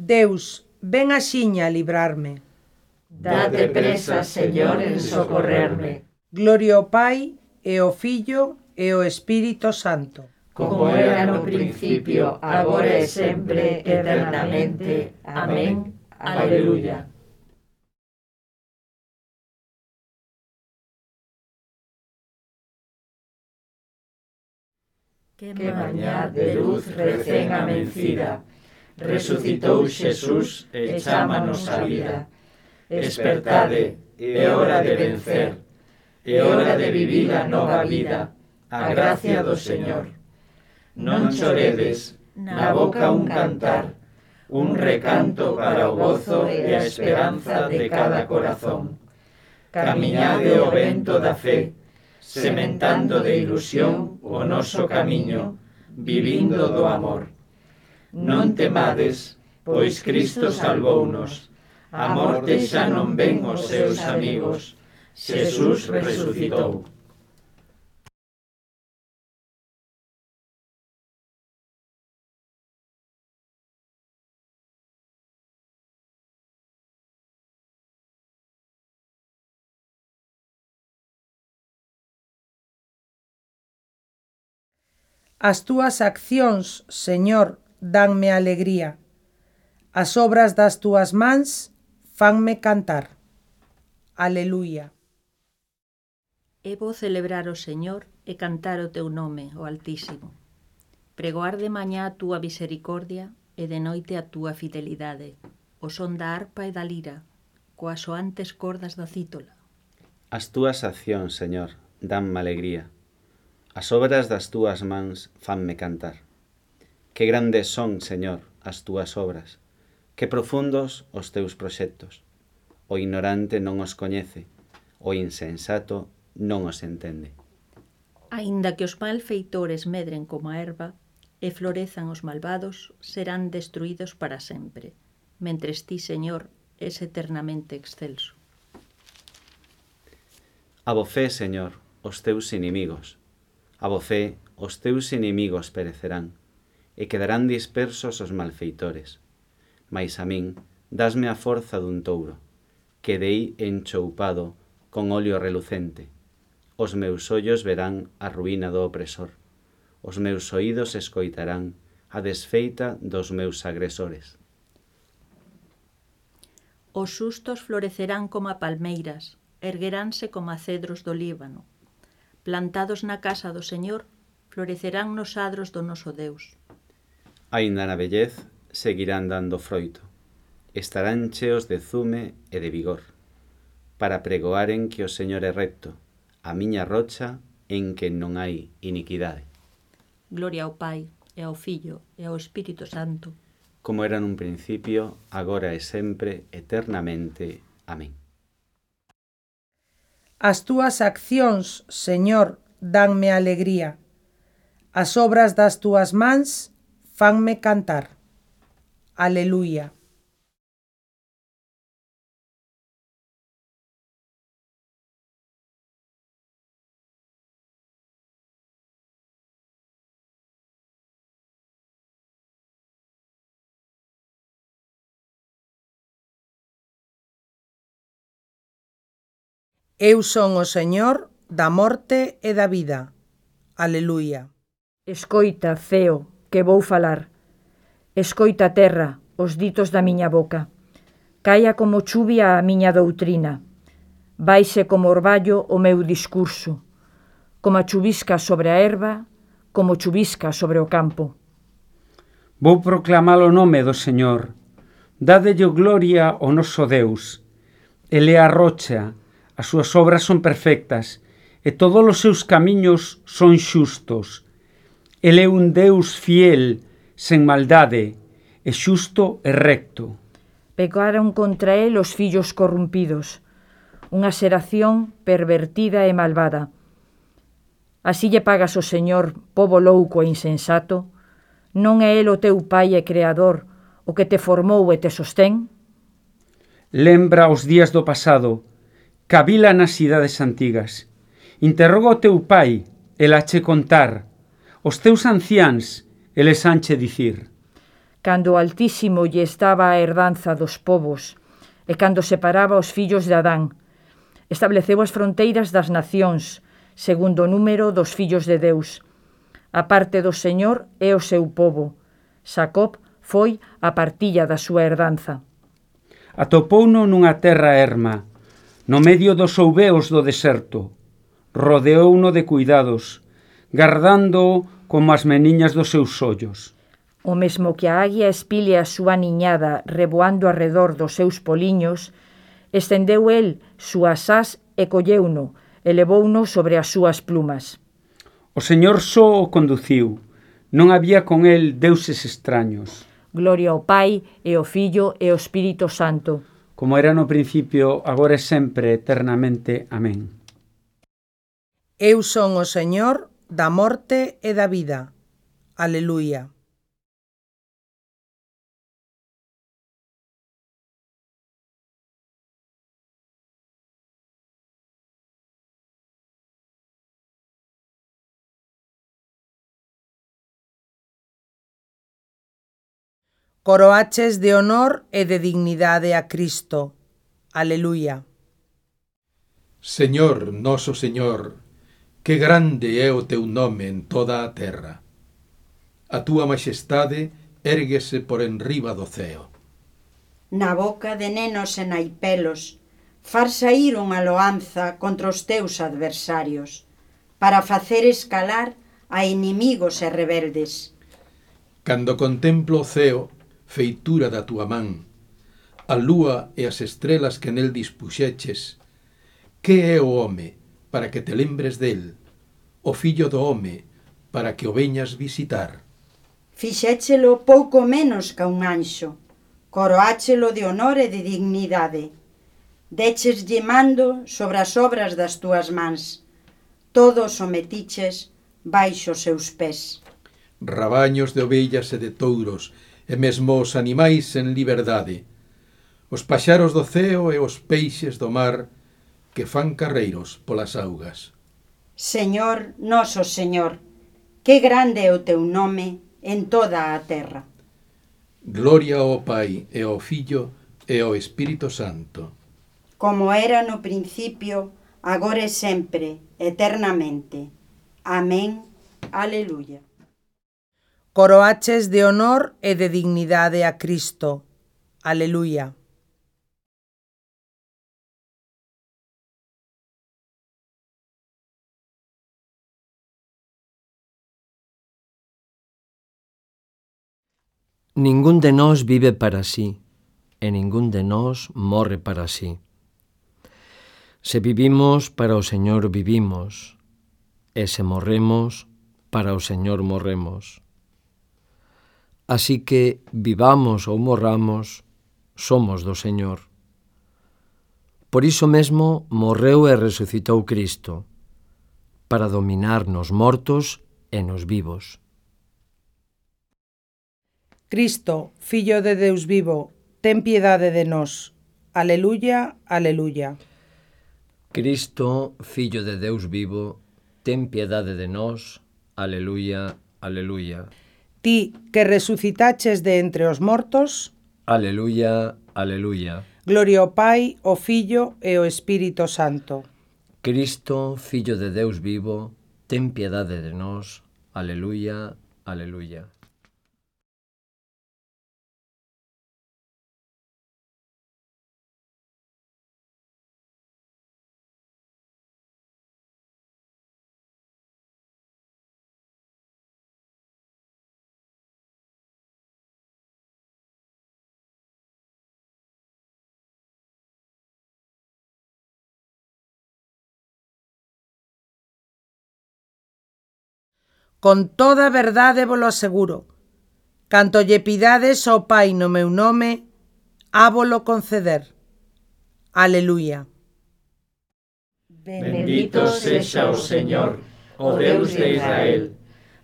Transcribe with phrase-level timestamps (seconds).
[0.00, 2.40] Deus, ven axiña a librarme.
[3.10, 6.04] Date presa, Señor, en socorrerme.
[6.32, 10.24] Gloria ao Pai, e ao Filho, e ao Espírito Santo.
[10.54, 15.20] Como era no principio, agora e sempre, eternamente.
[15.24, 16.00] Amén.
[16.18, 17.06] Aleluya.
[25.36, 28.44] Que mañá de luz recén amencida,
[29.00, 32.28] resucitou Xesús e chámanos a vida.
[32.88, 35.56] Espertade, é hora de vencer,
[36.24, 38.32] é hora de vivir a nova vida,
[38.70, 40.12] a gracia do Señor.
[40.96, 43.96] Non choredes, na boca un cantar,
[44.50, 48.98] un recanto para o gozo e a esperanza de cada corazón.
[49.70, 51.72] Camiñade o vento da fe,
[52.18, 55.56] sementando de ilusión o noso camiño,
[55.94, 57.39] vivindo do amor.
[58.12, 61.46] Non temades, pois Cristo salvounos.
[61.92, 64.74] A morte xa non ven os seus amigos.
[65.14, 66.82] Xesús resucitou.
[85.38, 88.98] As túas accións, Señor, danme alegría.
[89.92, 91.72] As obras das túas mans
[92.12, 93.16] fanme cantar.
[94.14, 94.92] Aleluia.
[96.62, 100.36] E vou celebrar o Señor e cantar o teu nome, o Altísimo.
[101.16, 105.40] Pregoar de mañá a túa misericordia e de noite a túa fidelidade.
[105.80, 107.24] O son da arpa e da lira,
[107.80, 109.56] coas soantes cordas da cítola.
[110.28, 112.92] As túas accións, Señor, danme alegría.
[113.72, 116.29] As obras das túas mans fanme cantar.
[117.20, 119.60] Que grandes son, Señor, as túas obras,
[120.16, 122.24] que profundos os teus proxectos.
[122.88, 124.48] O ignorante non os coñece,
[124.96, 127.36] o insensato non os entende.
[128.32, 130.96] Aínda que os malfeitores medren como a erva
[131.44, 134.96] e florezan os malvados, serán destruídos para sempre,
[135.44, 136.48] mentres ti, Señor,
[136.80, 138.32] es eternamente excelso.
[140.88, 143.20] Abofé, Señor, os teus inimigos.
[143.76, 146.39] Abofé, os teus inimigos perecerán
[146.96, 149.20] e quedarán dispersos os malfeitores.
[149.90, 150.56] Mais a min,
[150.90, 152.36] dasme a forza dun touro,
[153.02, 154.54] quedei enchoupado
[154.90, 156.10] con óleo relucente.
[156.76, 159.30] Os meus ollos verán a ruína do opresor,
[160.02, 161.76] os meus oídos escoitarán
[162.10, 164.40] a desfeita dos meus agresores.
[166.92, 171.62] Os sustos florecerán como palmeiras, ergueránse como cedros do Líbano.
[172.42, 174.10] Plantados na casa do Señor,
[174.50, 176.58] florecerán nos adros do noso Deus
[177.50, 180.00] aínda na vellez, seguirán dando froito.
[180.72, 183.02] Estarán cheos de zume e de vigor,
[183.98, 185.98] para pregoaren que o Señor é recto,
[186.46, 189.42] a miña rocha en que non hai iniquidade.
[190.30, 193.34] Gloria ao Pai, e ao Filho, e ao Espírito Santo.
[193.82, 197.66] Como era nun principio, agora e sempre, eternamente.
[197.90, 198.14] Amén.
[200.38, 203.98] As túas accións, Señor, danme alegría.
[204.94, 206.70] As obras das túas mans
[207.20, 208.16] fanme cantar.
[209.14, 209.92] Aleluia.
[229.98, 233.12] Eu son o Señor da morte e da vida.
[233.76, 234.48] Aleluia.
[235.04, 237.28] Escoita, feo, que vou falar.
[238.14, 240.68] Escoita terra, os ditos da miña boca.
[241.42, 243.62] Caia como chuvia a miña doutrina.
[244.36, 246.82] Baixe como orballo o meu discurso.
[247.62, 249.24] Como a chuvisca sobre a erva,
[249.72, 251.38] como chuvisca sobre o campo.
[252.60, 254.52] Vou proclamar o nome do Señor.
[255.20, 257.40] Dadelle gloria ao noso Deus.
[258.10, 259.14] Ele é a rocha,
[259.56, 261.22] as súas obras son perfectas,
[261.62, 264.49] e todos os seus camiños son xustos.
[265.22, 266.80] Ele é un Deus fiel,
[267.12, 268.16] sen maldade,
[268.64, 270.16] e xusto e recto.
[270.80, 273.44] Pecaron contra el os fillos corrompidos,
[274.08, 276.72] unha xeración pervertida e malvada.
[278.00, 281.12] Así lle pagas o Señor, pobo louco e insensato?
[281.76, 283.68] Non é el o teu pai e creador,
[284.08, 285.68] o que te formou e te sostén?
[286.96, 288.64] Lembra os días do pasado,
[289.28, 291.12] cavila nas cidades antigas.
[291.60, 292.88] Interroga o teu pai,
[293.20, 294.29] el che contar,
[294.82, 297.52] Os teus anciáns, eles anche dicir.
[298.22, 301.36] Cando o Altísimo lle estaba a herdanza dos povos,
[301.84, 303.76] e cando separaba os fillos de Adán,
[304.48, 306.64] estableceu as fronteiras das nacións,
[306.96, 309.04] segundo o número dos fillos de Deus.
[309.68, 311.92] A parte do Señor é o seu povo.
[312.42, 315.44] Sacob foi a partilla da súa herdanza.
[316.32, 318.24] Atopouno nunha terra erma,
[318.88, 320.96] no medio dos ouveos do deserto.
[321.52, 323.20] Rodeouno de cuidados,
[323.72, 326.74] gardando como as meniñas dos seus ollos.
[327.22, 332.10] O mesmo que a águia espile a súa niñada reboando arredor dos seus poliños,
[332.72, 337.78] estendeu el súas as e colleuno, elevouno sobre as súas plumas.
[338.56, 340.18] O señor só o conduciu.
[340.70, 343.06] Non había con el deuses extraños.
[343.30, 346.42] Gloria ao Pai e ao Fillo e ao Espírito Santo.
[346.74, 349.86] Como era no principio, agora e sempre, eternamente.
[349.90, 350.30] Amén.
[351.98, 355.12] Eu son o Señor, da morte e da vida.
[355.74, 356.50] Aleluia.
[373.62, 376.94] Coroaches de honor e de dignidade a Cristo.
[377.52, 378.24] Aleluia.
[379.82, 381.69] Señor, noso Señor,
[382.22, 385.00] Que grande é o teu nome en toda a terra.
[386.12, 387.32] A túa majestade
[387.64, 389.48] érguese por enriba do ceo.
[390.52, 392.76] Na boca de nenos e naipelos,
[393.24, 396.84] far sair unha loanza contra os teus adversarios,
[397.40, 398.76] para facer escalar
[399.08, 400.92] a inimigos e rebeldes.
[401.88, 403.32] Cando contemplo o ceo,
[403.64, 405.08] feitura da túa man,
[405.88, 408.76] a lúa e as estrelas que nel dispuxeches,
[409.64, 410.59] que é o home
[410.90, 412.14] para que te lembres del,
[412.82, 413.84] o fillo do home,
[414.30, 415.82] para que o veñas visitar.
[416.54, 419.16] Fixéchelo pouco menos ca un anxo,
[419.70, 422.12] coroáchelo de honor e de dignidade.
[422.90, 426.26] Decheslle mando sobre as obras das túas mans.
[426.92, 428.34] Todos o metiches
[428.66, 430.02] baixo seus pés.
[430.60, 432.74] Rabaños de ovellas e de touros,
[433.08, 435.24] e mesmo os animais en liberdade.
[436.10, 438.68] Os paxaros do ceo e os peixes do mar,
[439.34, 441.32] que fan carreiros polas augas.
[441.94, 443.78] Señor, noso Señor,
[444.42, 447.44] que grande é o teu nome en toda a terra.
[448.42, 450.50] Gloria ao Pai e ao Filho
[450.88, 452.32] e ao Espírito Santo.
[452.96, 454.72] Como era no principio,
[455.02, 457.50] agora e sempre, eternamente.
[458.04, 458.64] Amén.
[459.12, 459.80] Aleluia.
[461.12, 464.44] Coroaches de honor e de dignidade a Cristo.
[465.02, 465.74] Aleluia.
[478.00, 479.76] Ningún de nós vive para sí
[480.40, 482.56] e ningún de nós morre para sí.
[484.24, 486.80] Se vivimos, para o Señor vivimos,
[487.52, 488.64] e se morremos,
[489.12, 490.64] para o Señor morremos.
[492.24, 494.80] Así que, vivamos ou morramos,
[495.36, 496.48] somos do Señor.
[498.08, 501.04] Por iso mesmo morreu e resucitou Cristo,
[502.08, 504.96] para dominar nos mortos e nos vivos.
[507.70, 509.70] Cristo, Fillo de Deus vivo,
[510.02, 511.30] ten piedade de nós.
[511.70, 513.38] Aleluya, aleluya.
[514.50, 516.82] Cristo, Fillo de Deus vivo,
[517.22, 518.58] ten piedade de nós.
[518.98, 520.66] Aleluya, aleluya.
[521.22, 524.10] Ti que resucitaches de entre os mortos.
[524.50, 526.26] Aleluya, aleluya.
[526.42, 529.62] Gloria ao Pai, ao Filho e ao Espírito Santo.
[530.26, 532.34] Cristo, Fillo de Deus vivo,
[532.66, 534.02] ten piedade de nós.
[534.34, 535.14] Aleluya,
[535.46, 536.10] aleluya.
[564.20, 566.28] Con toda a verdade volo aseguro.
[567.08, 569.72] Canto lle pidades ao Pai no meu nome,
[570.30, 571.48] ábolo conceder.
[572.52, 573.26] Aleluia.
[574.88, 577.18] Bendito sexa o Señor,
[577.56, 578.92] o Deus de Israel,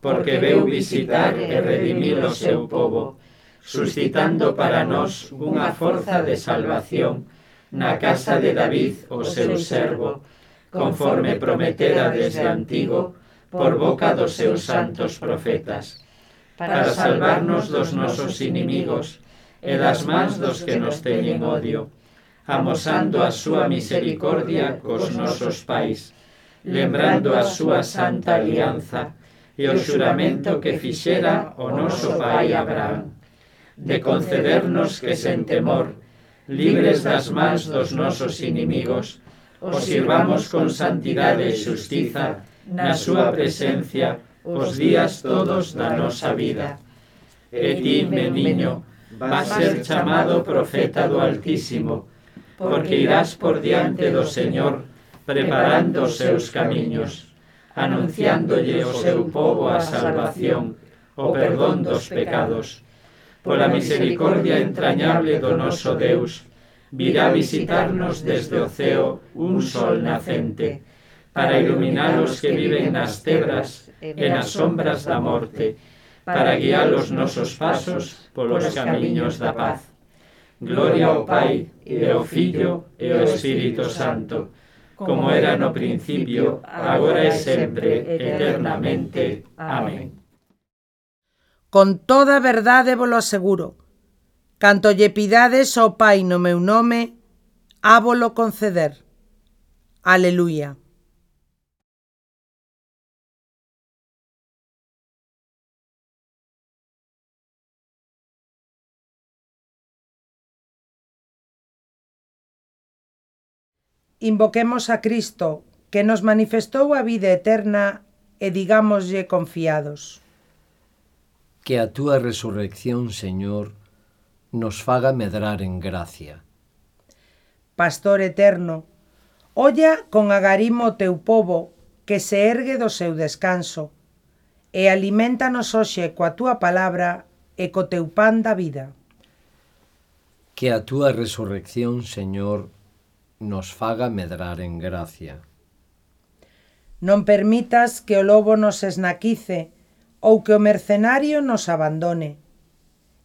[0.00, 3.18] porque veu visitar e redimir o seu povo,
[3.58, 7.26] suscitando para nós unha forza de salvación
[7.74, 10.22] na casa de David, o seu servo,
[10.70, 13.19] conforme prometera desde antigo,
[13.50, 15.98] por boca dos seus santos profetas,
[16.56, 19.18] para salvarnos dos nosos inimigos
[19.60, 21.90] e das mans dos que nos teñen odio,
[22.46, 26.14] amosando a súa misericordia cos nosos pais,
[26.62, 29.18] lembrando a súa santa alianza
[29.58, 33.10] e o xuramento que fixera o noso pai Abraham,
[33.74, 35.98] de concedernos que sen temor,
[36.46, 39.18] libres das mans dos nosos inimigos,
[39.58, 46.80] os sirvamos con santidade e xustiza na súa presencia os días todos da nosa vida.
[47.52, 48.84] E ti, meniño,
[49.18, 52.08] vas ser chamado profeta do Altísimo,
[52.56, 54.84] porque irás por diante do Señor,
[55.26, 57.34] preparando os seus camiños,
[57.74, 60.76] anunciándolle o seu povo a salvación,
[61.16, 62.82] o perdón dos pecados.
[63.42, 66.44] Pola misericordia entrañable do noso Deus,
[66.92, 70.82] virá visitarnos desde o ceo un sol nacente,
[71.32, 75.76] para iluminar os que viven nas tebras e nas sombras da morte,
[76.24, 79.90] para guiar os nosos pasos polos camiños da paz.
[80.60, 84.50] Gloria ao Pai, e ao Filho, e ao Espírito Santo,
[84.96, 89.44] como era no principio, agora e sempre, eternamente.
[89.56, 90.20] Amén.
[91.70, 93.78] Con toda verdade volo aseguro,
[94.58, 97.16] canto lle pidades ao Pai no meu nome,
[97.80, 99.00] ábolo conceder.
[100.02, 100.79] Aleluia.
[114.20, 118.04] Invoquemos a Cristo, que nos manifestou a vida eterna
[118.36, 120.20] e digámoslle confiados.
[121.64, 123.72] Que a túa resurrección, Señor,
[124.52, 126.44] nos faga medrar en gracia.
[127.80, 128.84] Pastor eterno,
[129.56, 131.72] olla con agarimo o teu povo
[132.04, 133.88] que se ergue do seu descanso
[134.68, 137.24] e alimentanos hoxe coa túa palabra
[137.56, 138.92] e co teu pan da vida.
[140.52, 142.68] Que a túa resurrección, Señor,
[143.40, 145.40] nos faga medrar en gracia.
[147.00, 149.72] Non permitas que o lobo nos esnaquice
[150.20, 152.36] ou que o mercenario nos abandone.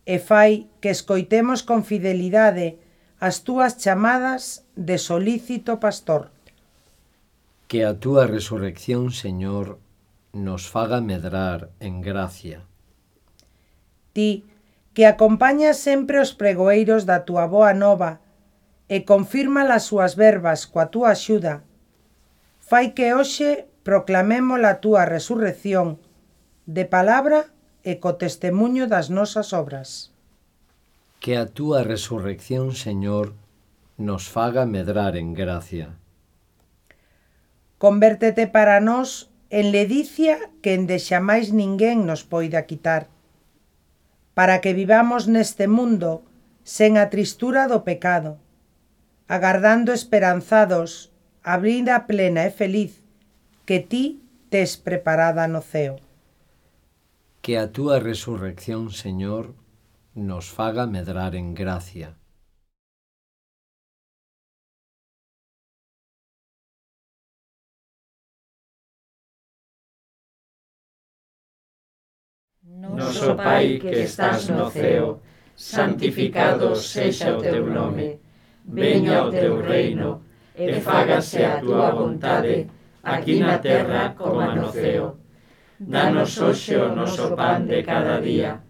[0.07, 2.79] E fai que escoitemos con fidelidade
[3.19, 6.31] as túas chamadas de solícito pastor.
[7.67, 9.83] Que a túa resurrección, Señor,
[10.31, 12.63] nos faga medrar en gracia.
[14.15, 14.47] Ti,
[14.95, 18.23] que acompañas sempre os pregoeiros da túa boa nova
[18.87, 21.65] e confirma as súas verbas coa túa axuda.
[22.61, 26.01] Fai que hoxe proclamemos a túa resurrección
[26.65, 27.49] de palabra
[27.85, 30.13] e co testemunho das nosas obras.
[31.21, 33.33] Que a túa resurrección, Señor,
[33.97, 35.97] nos faga medrar en gracia.
[37.77, 43.09] Convértete para nós en ledicia que ende xamais ninguén nos poida quitar,
[44.33, 46.25] para que vivamos neste mundo
[46.65, 48.41] sen a tristura do pecado,
[49.27, 51.11] agardando esperanzados
[51.43, 53.01] a vida plena e feliz
[53.65, 55.97] que ti tes preparada no ceo.
[57.41, 59.53] Que a túa resurrección, Señor,
[60.13, 62.17] nos faga medrar en gracia.
[72.63, 75.21] Noso Pai que estás no ceo,
[75.55, 78.24] santificado sexa o teu nome,
[78.67, 80.21] veña o teu reino,
[80.55, 82.67] e fágase a túa vontade,
[83.03, 85.17] aquí na terra como no ceo.
[85.79, 88.63] Danos hoxe o noso pan de cada día,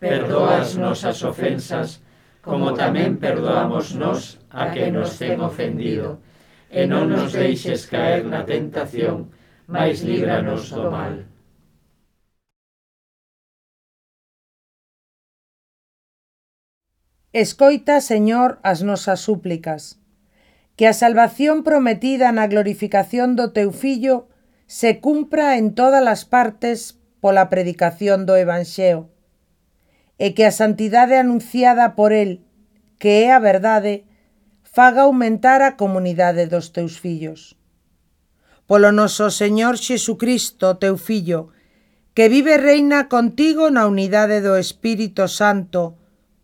[0.00, 2.02] perdoa as nosas ofensas,
[2.42, 6.18] como tamén perdoamos nós a que nos ten ofendido,
[6.70, 9.30] e non nos deixes caer na tentación,
[9.70, 11.24] mas líbranos do mal.
[17.34, 20.00] Escoita, Señor, as nosas súplicas.
[20.76, 24.32] Que a salvación prometida na glorificación do teu Fillo
[24.64, 29.12] se cumpra en todas as partes pola predicación do Evanxeo.
[30.16, 32.48] E que a santidade anunciada por el,
[32.96, 34.08] que é a verdade,
[34.64, 37.60] faga aumentar a comunidade dos teus fillos.
[38.64, 41.52] Polo noso Señor Xesucristo, teu Fillo,
[42.16, 45.97] que vive e reina contigo na unidade do Espírito Santo,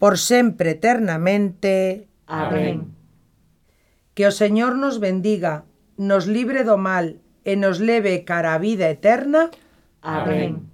[0.04, 2.08] por sempre eternamente.
[2.26, 2.92] Amén.
[4.12, 5.64] Que o Señor nos bendiga,
[5.96, 9.48] nos libre do mal e nos leve cara a vida eterna.
[10.04, 10.73] Amén.